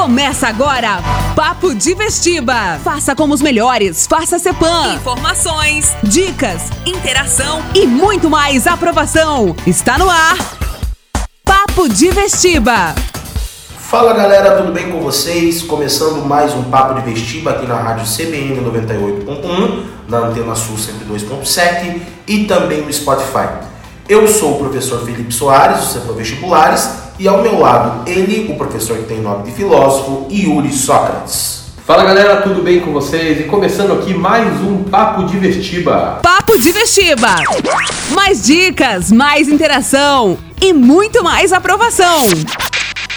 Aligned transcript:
Começa 0.00 0.46
agora, 0.46 1.02
Papo 1.34 1.74
de 1.74 1.92
Vestiba. 1.92 2.78
Faça 2.84 3.16
como 3.16 3.34
os 3.34 3.42
melhores, 3.42 4.06
faça 4.06 4.38
Cepan. 4.38 4.94
Informações, 4.94 5.92
dicas, 6.04 6.62
interação 6.86 7.60
e 7.74 7.84
muito 7.84 8.30
mais 8.30 8.68
aprovação. 8.68 9.56
Está 9.66 9.98
no 9.98 10.08
ar, 10.08 10.36
Papo 11.44 11.88
de 11.88 12.10
Vestiba. 12.10 12.94
Fala 13.76 14.12
galera, 14.12 14.58
tudo 14.58 14.72
bem 14.72 14.88
com 14.88 15.00
vocês? 15.00 15.62
Começando 15.62 16.24
mais 16.24 16.54
um 16.54 16.62
Papo 16.62 16.94
de 16.94 17.00
Vestiba 17.00 17.50
aqui 17.50 17.66
na 17.66 17.76
rádio 17.76 18.06
CBN 18.06 18.54
98.1, 18.70 19.82
na 20.08 20.18
Antena 20.18 20.54
Sul 20.54 20.76
102.7 20.76 22.00
e 22.28 22.44
também 22.44 22.82
no 22.82 22.92
Spotify. 22.92 23.48
Eu 24.08 24.28
sou 24.28 24.54
o 24.54 24.58
professor 24.58 25.04
Felipe 25.04 25.34
Soares, 25.34 25.80
do 25.80 25.86
Setor 25.86 26.14
Vestibulares, 26.14 27.07
e 27.18 27.26
ao 27.26 27.42
meu 27.42 27.58
lado 27.58 28.08
ele, 28.08 28.50
o 28.52 28.56
professor 28.56 28.96
que 28.98 29.04
tem 29.04 29.20
nome 29.20 29.44
de 29.44 29.52
filósofo, 29.52 30.28
Yuri 30.30 30.72
Sócrates. 30.72 31.64
Fala 31.84 32.04
galera, 32.04 32.42
tudo 32.42 32.62
bem 32.62 32.80
com 32.80 32.92
vocês? 32.92 33.40
E 33.40 33.44
começando 33.44 33.92
aqui 33.92 34.14
mais 34.14 34.60
um 34.60 34.84
Papo 34.84 35.24
de 35.24 35.38
Vestiba. 35.38 36.20
Papo 36.22 36.58
de 36.58 36.70
Vestiba! 36.70 37.34
Mais 38.14 38.44
dicas, 38.44 39.10
mais 39.10 39.48
interação 39.48 40.38
e 40.60 40.72
muito 40.72 41.24
mais 41.24 41.52
aprovação. 41.52 42.18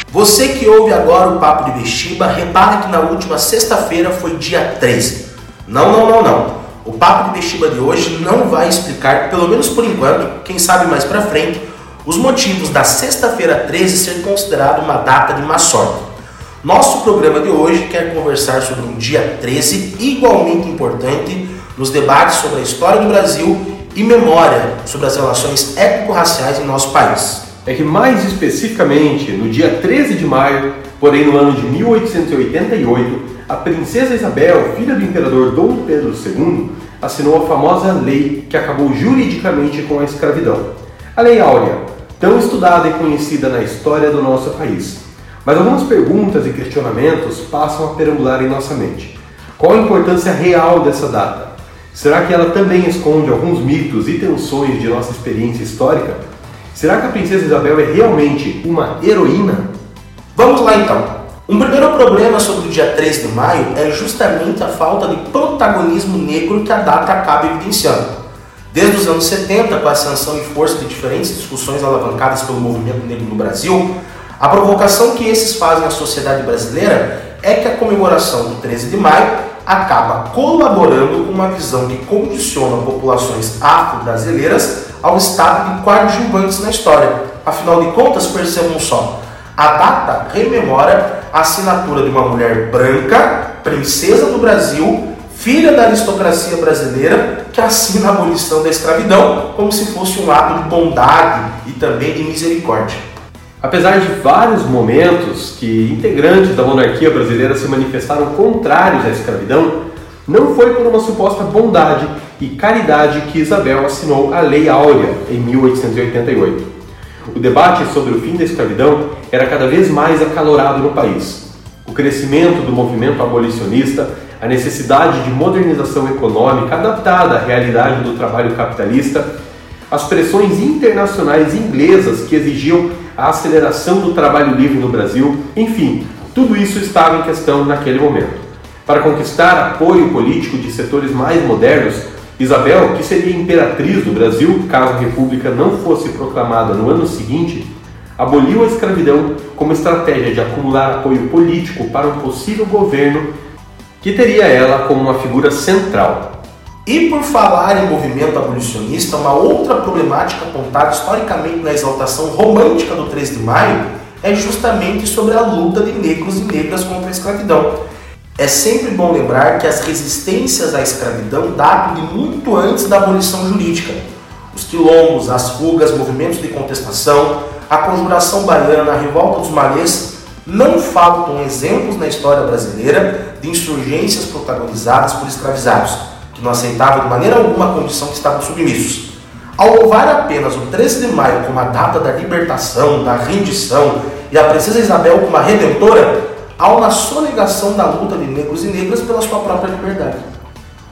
Você 0.09 0.49
que 0.49 0.67
ouve 0.67 0.93
agora 0.93 1.31
o 1.31 1.39
Papo 1.39 1.71
de 1.71 1.79
Vestiba, 1.81 2.27
repara 2.27 2.77
que 2.77 2.89
na 2.89 3.01
última 3.01 3.37
sexta-feira 3.37 4.09
foi 4.09 4.35
dia 4.37 4.77
13. 4.79 5.27
Não, 5.67 5.91
não, 5.91 6.09
não, 6.09 6.23
não. 6.23 6.61
O 6.83 6.93
papo 6.93 7.29
de 7.29 7.39
vestiba 7.39 7.70
de 7.70 7.79
hoje 7.79 8.17
não 8.21 8.49
vai 8.49 8.67
explicar, 8.67 9.29
pelo 9.29 9.47
menos 9.47 9.70
por 9.70 9.85
enquanto, 9.85 10.41
quem 10.43 10.57
sabe 10.57 10.89
mais 10.89 11.03
para 11.03 11.21
frente, 11.21 11.61
os 12.05 12.17
motivos 12.17 12.69
da 12.69 12.83
sexta-feira 12.83 13.65
13 13.67 13.97
ser 13.97 14.21
considerado 14.21 14.83
uma 14.83 14.97
data 14.97 15.33
de 15.33 15.41
má 15.43 15.59
sorte. 15.59 16.01
Nosso 16.63 17.01
programa 17.01 17.39
de 17.39 17.49
hoje 17.49 17.87
quer 17.91 18.13
conversar 18.13 18.61
sobre 18.61 18.85
um 18.85 18.93
dia 18.93 19.37
13 19.39 19.97
igualmente 19.99 20.67
importante 20.67 21.48
nos 21.77 21.91
debates 21.91 22.37
sobre 22.37 22.59
a 22.59 22.63
história 22.63 23.01
do 23.01 23.07
Brasil 23.07 23.59
e 23.95 24.03
memória 24.03 24.77
sobre 24.85 25.07
as 25.07 25.15
relações 25.15 25.77
étnico-raciais 25.77 26.59
em 26.59 26.65
nosso 26.65 26.91
país. 26.91 27.43
É 27.65 27.73
que 27.76 27.84
mais 27.84 28.26
especificamente, 28.26 29.31
no 29.31 29.49
dia 29.49 29.79
13 29.81 30.15
de 30.15 30.26
maio, 30.26 30.73
porém 30.99 31.26
no 31.26 31.37
ano 31.37 31.54
de 31.54 31.61
1888, 31.61 33.31
a 33.48 33.55
princesa 33.57 34.15
Isabel, 34.15 34.73
filha 34.76 34.95
do 34.95 35.04
imperador 35.04 35.51
Dom 35.51 35.83
Pedro 35.85 36.13
II, 36.13 36.71
assinou 36.99 37.43
a 37.43 37.48
famosa 37.48 37.91
lei 37.93 38.48
que 38.49 38.57
acabou 38.57 38.91
juridicamente 38.95 39.83
com 39.83 39.99
a 39.99 40.04
escravidão. 40.04 40.81
A 41.13 41.21
Lei 41.21 41.41
Áurea, 41.41 41.77
tão 42.21 42.40
estudada 42.40 42.87
e 42.87 42.93
conhecida 42.93 43.49
na 43.49 43.62
história 43.62 44.09
do 44.09 44.21
nosso 44.21 44.51
país. 44.51 44.99
Mas 45.45 45.57
algumas 45.57 45.84
perguntas 45.84 46.48
e 46.48 46.51
questionamentos 46.51 47.40
passam 47.51 47.87
a 47.87 47.95
perambular 47.95 48.41
em 48.41 48.48
nossa 48.48 48.76
mente. 48.76 49.20
Qual 49.57 49.73
a 49.73 49.77
importância 49.77 50.32
real 50.32 50.79
dessa 50.79 51.09
data? 51.09 51.49
Será 51.93 52.21
que 52.21 52.34
ela 52.34 52.51
também 52.51 52.87
esconde 52.87 53.29
alguns 53.29 53.59
mitos 53.59 54.07
e 54.07 54.20
tensões 54.20 54.79
de 54.79 54.87
nossa 54.87 55.12
experiência 55.12 55.63
histórica? 55.63 56.15
Será 56.73 57.01
que 57.01 57.07
a 57.07 57.12
princesa 57.12 57.43
Isabel 57.43 57.77
é 57.82 57.91
realmente 57.91 58.62
uma 58.63 58.98
heroína? 59.04 59.70
Vamos 60.37 60.62
lá 60.62 60.77
então. 60.77 61.04
Um 61.49 61.59
primeiro 61.59 61.89
problema 61.98 62.39
sobre 62.39 62.70
o 62.70 62.71
dia 62.71 62.93
3 62.93 63.23
de 63.23 63.27
maio 63.34 63.73
é 63.76 63.91
justamente 63.91 64.63
a 64.63 64.69
falta 64.69 65.09
de 65.09 65.17
protagonismo 65.29 66.17
negro 66.19 66.63
que 66.63 66.72
a 66.72 66.78
data 66.78 67.12
acaba 67.12 67.47
evidenciando. 67.47 68.20
Desde 68.73 68.95
os 68.95 69.07
anos 69.07 69.25
70, 69.25 69.79
com 69.79 69.88
a 69.88 69.91
ascensão 69.91 70.38
e 70.38 70.41
força 70.53 70.77
de 70.77 70.85
diferentes 70.85 71.35
discussões 71.35 71.83
alavancadas 71.83 72.44
pelo 72.44 72.61
movimento 72.61 73.05
negro 73.05 73.25
no 73.25 73.35
Brasil, 73.35 73.97
a 74.39 74.47
provocação 74.47 75.11
que 75.11 75.27
esses 75.27 75.57
fazem 75.57 75.85
à 75.85 75.91
sociedade 75.91 76.44
brasileira 76.44 77.35
é 77.44 77.55
que 77.55 77.67
a 77.67 77.75
comemoração 77.75 78.45
do 78.45 78.61
13 78.61 78.89
de 78.89 78.95
maio 78.95 79.29
acaba 79.66 80.29
colaborando 80.29 81.25
com 81.25 81.33
uma 81.33 81.49
visão 81.49 81.88
que 81.88 81.97
condiciona 82.05 82.81
populações 82.83 83.61
afro-brasileiras 83.61 84.85
ao 85.03 85.17
estado 85.17 85.75
de 85.75 85.83
coadjuvantes 85.83 86.61
na 86.61 86.69
história. 86.69 87.23
Afinal 87.45 87.83
de 87.83 87.91
contas, 87.91 88.27
percebam 88.27 88.79
só, 88.79 89.19
a 89.57 89.67
data 89.73 90.27
rememora 90.33 91.23
a 91.33 91.41
assinatura 91.41 92.03
de 92.03 92.09
uma 92.09 92.21
mulher 92.21 92.71
branca, 92.71 93.51
princesa 93.63 94.27
do 94.27 94.37
Brasil, 94.37 95.10
filha 95.41 95.72
da 95.72 95.85
aristocracia 95.88 96.56
brasileira, 96.57 97.47
que 97.52 97.59
assina 97.59 98.09
a 98.09 98.12
abolição 98.12 98.62
da 98.62 98.69
escravidão 98.69 99.53
como 99.56 99.72
se 99.72 99.88
fosse 99.91 100.19
um 100.19 100.31
ato 100.31 100.62
de 100.62 100.69
bondade 100.69 101.52
e 101.66 101.72
também 101.72 102.13
de 102.13 102.24
misericórdia. 102.24 102.97
Apesar 103.59 104.00
de 104.00 104.07
vários 104.22 104.63
momentos 104.63 105.56
que 105.59 105.91
integrantes 105.97 106.56
da 106.56 106.62
monarquia 106.62 107.09
brasileira 107.09 107.56
se 107.56 107.68
manifestaram 107.68 108.28
contrários 108.34 109.03
à 109.03 109.09
escravidão, 109.09 109.85
não 110.28 110.53
foi 110.53 110.75
por 110.75 110.85
uma 110.85 111.00
suposta 111.00 111.44
bondade 111.44 112.08
e 112.40 112.50
caridade 112.50 113.22
que 113.31 113.40
Isabel 113.40 113.84
assinou 113.84 114.31
a 114.31 114.41
Lei 114.41 114.69
Áurea 114.69 115.12
em 115.28 115.40
1888. 115.40 116.72
O 117.35 117.40
debate 117.40 117.91
sobre 117.91 118.13
o 118.13 118.22
fim 118.22 118.35
da 118.35 118.44
escravidão 118.44 119.09
era 119.31 119.47
cada 119.47 119.68
vez 119.68 119.90
mais 119.90 120.22
acalorado 120.22 120.84
no 120.84 120.91
país. 120.91 121.50
O 121.88 121.94
crescimento 121.94 122.63
do 122.63 122.72
movimento 122.72 123.22
abolicionista, 123.23 124.08
a 124.41 124.47
necessidade 124.47 125.24
de 125.24 125.29
modernização 125.29 126.09
econômica 126.09 126.75
adaptada 126.75 127.35
à 127.35 127.46
realidade 127.46 128.03
do 128.03 128.18
trabalho 128.18 128.56
capitalista, 128.56 129.24
as 129.90 130.06
pressões 130.06 130.59
internacionais 130.59 131.53
inglesas 131.53 132.28
que 132.28 132.35
exigiam 132.35 132.90
a 133.16 133.29
aceleração 133.29 134.00
do 134.00 134.13
trabalho 134.13 134.56
livre 134.56 134.79
no 134.79 134.90
Brasil, 134.90 135.38
enfim, 135.56 136.07
tudo 136.34 136.57
isso 136.57 136.79
estava 136.79 137.19
em 137.19 137.22
questão 137.22 137.66
naquele 137.66 138.00
momento. 138.00 138.41
Para 138.84 139.02
conquistar 139.02 139.74
apoio 139.74 140.09
político 140.09 140.58
de 140.58 140.72
setores 140.72 141.12
mais 141.12 141.46
modernos, 141.46 142.02
Isabel, 142.40 142.94
que 142.97 143.03
seria 143.03 143.35
imperatriz 143.35 144.03
do 144.03 144.12
Brasil 144.12 144.63
caso 144.68 144.94
a 144.94 144.97
República 144.97 145.52
não 145.52 145.78
fosse 145.78 146.09
proclamada 146.09 146.73
no 146.73 146.90
ano 146.90 147.06
seguinte, 147.06 147.68
aboliu 148.18 148.63
a 148.63 148.68
escravidão 148.68 149.35
como 149.56 149.73
estratégia 149.73 150.34
de 150.34 150.41
acumular 150.41 150.96
apoio 150.96 151.28
político 151.28 151.90
para 151.90 152.08
um 152.08 152.19
possível 152.19 152.66
governo 152.66 153.34
que 154.01 154.13
teria 154.13 154.45
ela 154.45 154.88
como 154.88 155.01
uma 155.01 155.19
figura 155.19 155.51
central. 155.51 156.41
E 156.88 157.09
por 157.09 157.22
falar 157.22 157.84
em 157.84 157.88
movimento 157.88 158.38
abolicionista, 158.38 159.16
uma 159.17 159.34
outra 159.34 159.75
problemática 159.75 160.44
apontada 160.45 160.91
historicamente 160.91 161.57
na 161.57 161.72
exaltação 161.72 162.31
romântica 162.31 162.95
do 162.95 163.06
3 163.06 163.38
de 163.38 163.40
maio 163.40 163.85
é 164.23 164.34
justamente 164.34 165.07
sobre 165.07 165.35
a 165.35 165.41
luta 165.41 165.81
de 165.84 165.91
negros 165.91 166.38
e 166.38 166.41
negras 166.41 166.84
contra 166.84 167.07
a 167.07 167.11
escravidão. 167.11 167.81
É 168.38 168.47
sempre 168.47 168.91
bom 168.91 169.11
lembrar 169.11 169.59
que 169.59 169.67
as 169.67 169.81
resistências 169.81 170.73
à 170.73 170.81
escravidão 170.81 171.51
datam 171.51 171.95
de 171.95 172.01
muito 172.13 172.56
antes 172.56 172.88
da 172.88 172.97
abolição 172.97 173.47
jurídica. 173.47 173.94
Os 174.56 174.63
quilombos, 174.63 175.29
as 175.29 175.51
fugas, 175.51 175.95
movimentos 175.95 176.41
de 176.41 176.47
contestação, 176.47 177.44
a 177.69 177.78
conjuração 177.78 178.44
baiana, 178.44 178.94
a 178.94 179.00
revolta 179.00 179.41
dos 179.41 179.50
malês, 179.50 180.20
não 180.51 180.79
faltam 180.79 181.41
exemplos 181.41 181.97
na 181.97 182.07
história 182.07 182.44
brasileira 182.44 183.35
de 183.41 183.50
insurgências 183.50 184.25
protagonizadas 184.25 185.13
por 185.13 185.28
escravizados, 185.28 185.97
que 186.34 186.44
não 186.44 186.51
aceitavam 186.51 187.03
de 187.03 187.09
maneira 187.09 187.38
alguma 187.38 187.72
a 187.72 187.73
condição 187.73 188.09
que 188.09 188.16
estavam 188.16 188.41
submissos. 188.41 189.11
Ao 189.57 189.75
louvar 189.75 190.07
apenas 190.09 190.56
o 190.56 190.61
13 190.72 191.07
de 191.07 191.13
maio 191.13 191.45
como 191.45 191.57
a 191.57 191.66
data 191.66 192.00
da 192.00 192.11
libertação, 192.11 193.03
da 193.03 193.16
rendição 193.16 194.01
e 194.29 194.38
a 194.38 194.44
princesa 194.45 194.79
Isabel 194.79 195.19
como 195.19 195.38
a 195.38 195.41
redentora, 195.41 196.22
há 196.59 196.73
uma 196.73 196.90
sonegação 196.90 197.73
da 197.73 197.85
luta 197.85 198.17
de 198.17 198.25
negros 198.25 198.63
e 198.66 198.67
negras 198.67 199.00
pela 199.01 199.22
sua 199.22 199.40
própria 199.40 199.72
liberdade. 199.72 200.17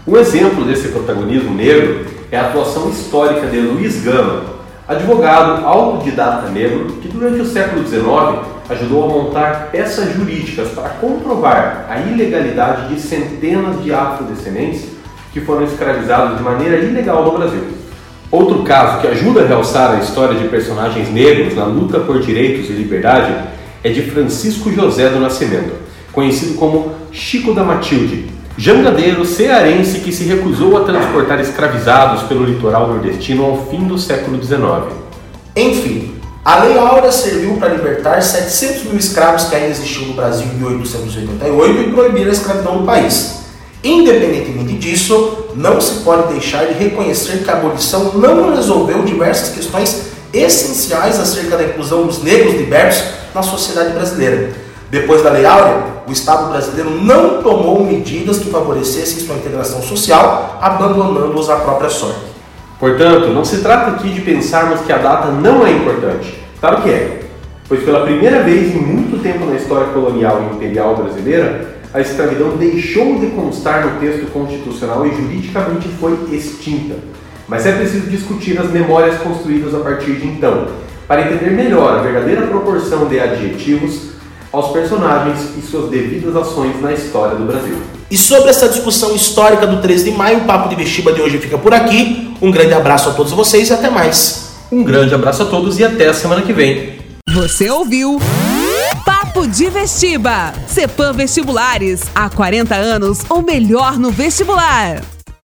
Um 0.08 0.16
exemplo 0.16 0.64
desse 0.64 0.88
protagonismo 0.88 1.53
negro 1.53 2.06
é 2.31 2.38
a 2.38 2.48
atuação 2.48 2.90
histórica 2.90 3.48
de 3.48 3.59
Luiz 3.59 4.02
Gama, 4.02 4.59
advogado 4.89 5.63
autodidata 5.67 6.50
negro 6.50 6.97
que 7.00 7.07
durante 7.07 7.41
o 7.41 7.45
século 7.45 7.88
XIX 7.88 8.39
ajudou 8.72 9.03
a 9.03 9.07
montar 9.07 9.69
peças 9.72 10.16
jurídicas 10.16 10.69
para 10.69 10.89
comprovar 10.89 11.86
a 11.88 12.00
ilegalidade 12.00 12.91
de 12.91 13.00
centenas 13.00 13.83
de 13.83 13.94
afrodescendentes 13.94 14.88
que 15.31 15.41
foram 15.41 15.63
escravizados 15.63 16.38
de 16.38 16.44
maneira 16.44 16.77
ilegal 16.77 17.24
no 17.24 17.38
Brasil. 17.38 17.68
Outro 18.31 18.63
caso 18.63 19.00
que 19.00 19.07
ajuda 19.07 19.44
a 19.44 19.47
realçar 19.47 19.91
a 19.91 20.00
história 20.00 20.39
de 20.39 20.47
personagens 20.47 21.07
negros 21.12 21.56
na 21.56 21.65
luta 21.65 22.00
por 22.00 22.19
direitos 22.19 22.68
e 22.71 22.74
liberdade 22.74 23.31
é 23.83 23.89
de 23.89 24.01
Francisco 24.01 24.71
José 24.71 25.09
do 25.09 25.19
Nascimento, 25.19 25.74
conhecido 26.12 26.56
como 26.56 26.94
Chico 27.12 27.53
da 27.53 27.63
Matilde, 27.63 28.38
jangadeiro 28.59 29.23
cearense 29.25 30.00
que 30.00 30.11
se 30.11 30.25
recusou 30.25 30.75
a 30.75 30.81
transportar 30.81 31.39
escravizados 31.39 32.23
pelo 32.23 32.44
litoral 32.44 32.89
nordestino 32.89 33.45
ao 33.45 33.67
fim 33.67 33.88
do 33.88 33.97
século 33.97 34.38
XIX. 34.44 34.94
Enfim, 35.56 36.15
a 36.44 36.65
Lei 36.65 36.77
Áurea 36.77 37.09
serviu 37.09 37.56
para 37.56 37.69
libertar 37.69 38.21
700 38.21 38.83
mil 38.83 38.97
escravos 38.97 39.45
que 39.45 39.56
ainda 39.56 39.69
existiam 39.69 40.07
no 40.09 40.13
Brasil 40.13 40.45
em 40.45 40.57
1888 40.57 41.79
e 41.79 41.94
proibir 41.94 42.27
a 42.27 42.31
escravidão 42.31 42.79
no 42.79 42.85
país. 42.85 43.44
Independentemente 43.81 44.73
disso, 44.73 45.45
não 45.56 45.79
se 45.79 46.03
pode 46.03 46.33
deixar 46.33 46.65
de 46.65 46.73
reconhecer 46.73 47.38
que 47.45 47.50
a 47.50 47.53
abolição 47.53 48.11
não 48.15 48.53
resolveu 48.53 49.03
diversas 49.03 49.56
questões 49.56 50.07
essenciais 50.33 51.17
acerca 51.17 51.56
da 51.56 51.63
inclusão 51.63 52.06
dos 52.06 52.21
negros 52.21 52.56
libertos 52.56 53.01
na 53.33 53.41
sociedade 53.41 53.94
brasileira. 53.94 54.51
Depois 54.89 55.21
da 55.21 55.30
Lei 55.30 55.45
Áurea, 55.45 55.83
o 56.07 56.12
Estado 56.12 56.50
brasileiro 56.50 56.89
não 57.01 57.44
tomou 57.44 57.86
medidas 57.86 58.39
que 58.39 58.50
favorecessem 58.50 59.24
sua 59.24 59.36
integração 59.36 59.83
social, 59.83 60.57
abandonando-os 60.59 61.47
à 61.47 61.57
própria 61.57 61.89
sorte. 61.89 62.21
Portanto, 62.80 63.27
não 63.27 63.45
se 63.45 63.57
trata 63.57 63.91
aqui 63.91 64.09
de 64.09 64.21
pensarmos 64.21 64.81
que 64.81 64.91
a 64.91 64.97
data 64.97 65.27
não 65.27 65.65
é 65.65 65.71
importante. 65.71 66.33
Claro 66.59 66.81
que 66.81 66.89
é, 66.89 67.19
pois 67.68 67.83
pela 67.83 68.01
primeira 68.01 68.41
vez 68.41 68.74
em 68.74 68.80
muito 68.80 69.21
tempo 69.21 69.45
na 69.45 69.56
história 69.56 69.88
colonial 69.94 70.41
e 70.50 70.56
imperial 70.56 70.95
brasileira, 70.95 71.77
a 71.94 72.01
escravidão 72.01 72.57
deixou 72.57 73.19
de 73.19 73.27
constar 73.27 73.85
no 73.85 74.00
texto 74.00 74.31
constitucional 74.31 75.06
e 75.06 75.15
juridicamente 75.15 75.88
foi 76.00 76.18
extinta. 76.31 76.95
Mas 77.47 77.65
é 77.68 77.74
preciso 77.74 78.09
discutir 78.09 78.59
as 78.59 78.71
memórias 78.71 79.19
construídas 79.19 79.75
a 79.75 79.80
partir 79.80 80.13
de 80.13 80.27
então, 80.27 80.68
para 81.07 81.21
entender 81.21 81.51
melhor 81.51 82.00
a 82.00 82.01
verdadeira 82.01 82.47
proporção 82.47 83.06
de 83.07 83.19
adjetivos 83.19 84.08
aos 84.51 84.72
personagens 84.72 85.40
e 85.57 85.62
suas 85.62 85.90
devidas 85.90 86.36
ações 86.36 86.81
na 86.81 86.92
história 86.94 87.36
do 87.36 87.46
Brasil. 87.46 87.78
E 88.10 88.18
sobre 88.18 88.50
essa 88.50 88.68
discussão 88.68 89.16
histórica 89.16 89.68
do 89.68 89.81
13 89.81 90.06
de 90.06 90.12
maio, 90.12 90.40
o 90.40 90.46
Papo 90.46 90.69
de 90.69 90.75
Vestiba 90.75 91.13
de 91.13 91.22
hoje 91.22 91.38
fica 91.38 91.57
por 91.57 91.74
aqui. 91.74 92.34
Um 92.42 92.50
grande 92.50 92.74
abraço 92.74 93.10
a 93.10 93.13
todos 93.13 93.31
vocês 93.31 93.69
e 93.69 93.74
até 93.74 93.90
mais. 93.90 94.50
Um 94.72 94.84
grande 94.84 95.13
abraço 95.13 95.44
a 95.44 95.46
todos 95.46 95.78
e 95.80 95.84
até 95.84 96.07
a 96.07 96.13
semana 96.13 96.42
que 96.42 96.54
vem. 96.54 96.98
Você 97.30 97.69
ouviu? 97.69 98.19
Papo 99.06 99.48
de 99.48 99.69
Vestiba. 99.69 100.54
Cepam 100.68 101.13
Vestibulares. 101.13 102.04
Há 102.16 102.30
40 102.30 102.75
anos, 102.75 103.19
o 103.30 103.42
melhor 103.42 103.98
no 104.00 104.10
vestibular. 104.12 105.02